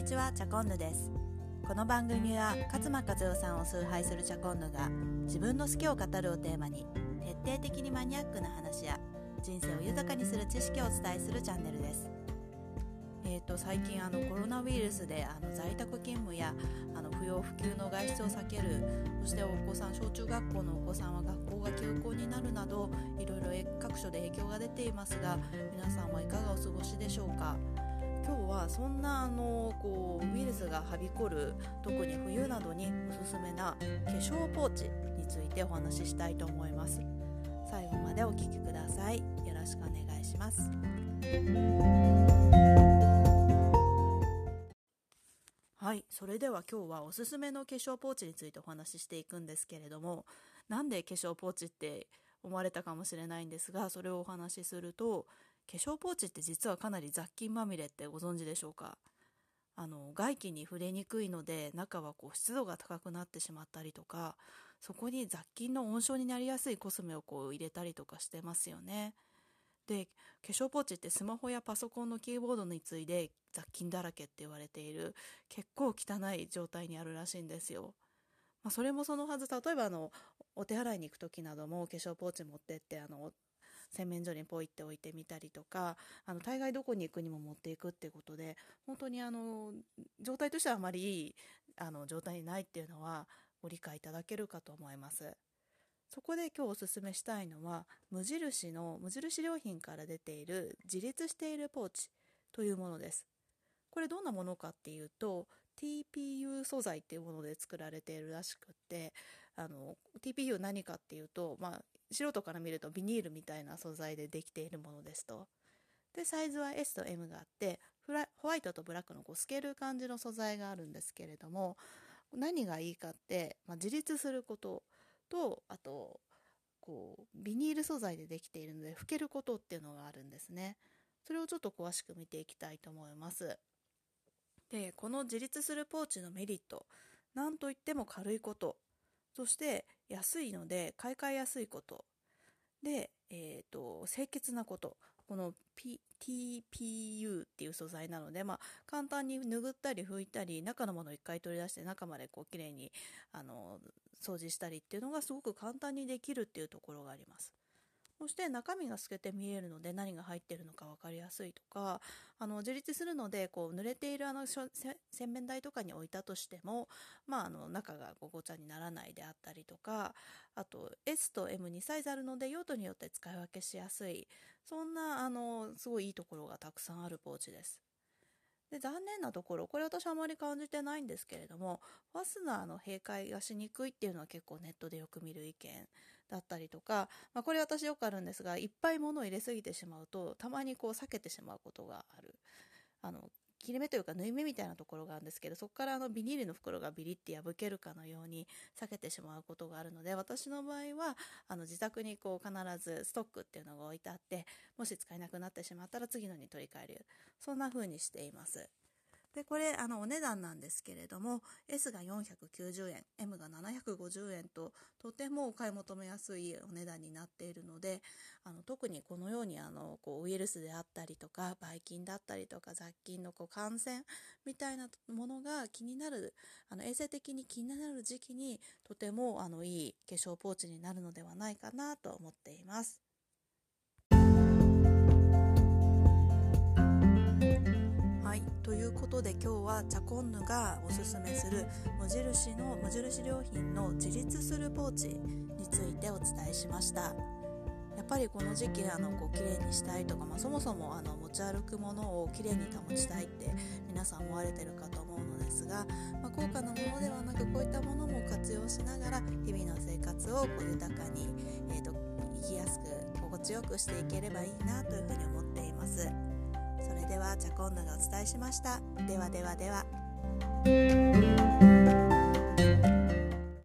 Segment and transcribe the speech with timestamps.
[0.00, 1.10] にちはチャコンヌです。
[1.62, 4.88] この番組は勝間和代さんを崇拝するチャコンヌが
[5.26, 6.86] 自分の好きを語るをテーマに
[7.44, 8.98] 徹底的にマニアックな話や
[9.42, 12.10] 人生を豊かにする知識をお伝えするチャンネルです。
[13.26, 16.54] えーと、最近あのコロナウイルスであの在宅勤務や
[16.96, 18.82] あの不要不急の外出を避ける
[19.22, 25.38] そしてお子さん小中学校のお子さんは学校が休校になるなどいろいろ各所で影響が出ていますが
[25.76, 27.89] 皆さんはいかがお過ごしでしょうか？
[28.30, 31.52] 今日はそんなあのこうウイルスがはびこる
[31.82, 34.84] 特に冬などにおすすめな化粧ポーチ
[35.16, 37.00] についてお話ししたいと思います。
[37.68, 39.18] 最後までお聴きください。
[39.18, 40.70] よろしくお願いします。
[45.78, 50.24] はいそれでは今日はおすすめの化粧ポーチについてお話ししていくんですけれども
[50.68, 52.06] なんで化粧ポーチって
[52.42, 55.26] 思われたかもしれないんですがそれをお話しすると
[55.70, 58.98] 化粧ポーチって実はかなり雑菌まみれってご存知でしょうか？
[59.76, 64.36] あの外気に触れにくいので中はこう湿度が高くなってしまったりとか
[64.80, 69.14] そこに雑菌の温床になりやすいコスメをこう入れたりとかしてますよね。
[69.86, 70.06] で
[70.46, 75.14] 化粧ポーチってスマホやパソコンのキーボードに次いで雑菌だらけって言われている
[75.48, 77.94] 結構汚い状態にあるらしいんですよ。
[78.62, 79.46] まあ、それもそのはず。
[79.46, 80.10] 例えばあの
[80.54, 83.30] お手洗いに行く時なども化粧ポーチ持ってってあの
[83.90, 85.96] 洗面所にポイって置いてみたりとか
[86.26, 89.72] あの大概どこに行くにも持っていくっていうことで本当にあの
[90.20, 91.34] 状態としてはあまりいい
[91.76, 93.26] あの状態にないっていうのは
[93.60, 95.36] ご理解いただけるかと思います。
[96.12, 102.10] そこで今日おすすめしたいのは無印の無印良品から出ている自立しているポーチ
[102.52, 103.26] というものです。
[103.90, 105.46] これどんなものかっていうと
[105.82, 109.12] TPU 素材っていうもので作られているらしくって
[109.56, 115.46] あの TPU 何かっていうと、まあ、素人から見るとビニールみたいな素材でできているものですと。
[116.14, 117.78] でサイズは S と M があって
[118.36, 121.76] ホワイトとブラックのこう透ける感じの素材があるんですけれども
[122.32, 124.82] 何がいいかって、まあ、自立すること
[125.28, 126.20] とあと
[126.80, 130.76] こうビニール素材でできているので拭けることっていうのがあるんですね
[131.22, 133.56] それをちょっと詳しく見ていきたいと思います
[134.70, 136.86] でこの自立するポーチのメリット
[137.34, 138.76] なんといっても軽いこと。
[139.32, 142.04] そして安いので買い替えやすいこと。
[142.82, 144.96] で、えーと、清潔なこと。
[145.28, 152.90] この、P、TPU っていう素材なので、まあ、簡単に拭ったり拭いたり中のものを一回取り出して中までこう綺麗に
[153.30, 153.78] あの
[154.20, 157.52] 掃除したりっていうのがすごく簡単にできるっていうところがあります。
[158.20, 162.02] そして中身が透けて見えるので何が入ってるのか分かりやすいとか
[162.38, 164.68] あの自立するのでこう濡れているあの洗
[165.32, 166.86] 面台とかに置いたとしても、
[167.26, 170.12] まあ、あの中がごごちゃにならないであったりとか
[170.54, 174.28] あと S と M2 サイズあるので用途によって使い分けしやすい
[174.68, 177.80] そんなあのすごいいいところがたくさんあるポーチです。
[178.70, 181.80] で残念なところこれ私あまり感じてないんですけれども
[182.12, 185.88] ファスナーの閉会がしにくいっていうのは結構ネットでよく見る意見
[186.30, 192.34] だったりとか、まあ、これ私よくあるんですがいっぱい物を入れすぎてしまうとたまにこう避けてしまうことがある
[193.02, 198.46] あの切れ目というか縫い目みたいなところがあるんですけどそこからあのビニールの袋がビリッて破けるかのように
[198.80, 204.46] 避けてしまうことがあるので私の場合はあの自宅にこう必ずストックっていうのが置いてあって
[204.78, 207.06] もし使えなくなってしまったら次のに取り替える
[207.38, 208.70] そんな風にしています。
[209.34, 218.02] で、これ、あの、お値段なんですけれども、S が490円、M が750円と、とてもお買い求めやすいお値段になっているので、
[218.42, 224.04] あの、特にこのように、あの、こう、ウイルスであったりとか、ばい菌だったりとか、雑菌のこう感染
[224.44, 226.34] みたいなものが気になる、
[226.68, 233.09] あの、衛生的に気になる時期に、とても、あの、いい化粧ポーチになるのではないかなと思っています。
[238.70, 241.66] ということで今日はチャコンヌがおすすめする
[241.98, 247.00] 無印の無印良品の自立するポーチについてお伝えしました。
[247.00, 253.52] やっぱりこの時期あのこう綺麗にしたいとか、まあ、そもそもあの持ち歩くものをきれいに保ちたいって
[253.88, 255.84] 皆さん思われてるかと思うのですが、
[256.22, 261.26] まあ、高価なものではなくこういったものも活用しながら日々の生活をこう豊かに、
[261.70, 262.84] えーと生きやすく
[263.20, 265.19] 心地よくしていければいいなというふうに
[267.30, 268.80] はチャコンナがお伝えしました。
[269.06, 271.29] ではではでは。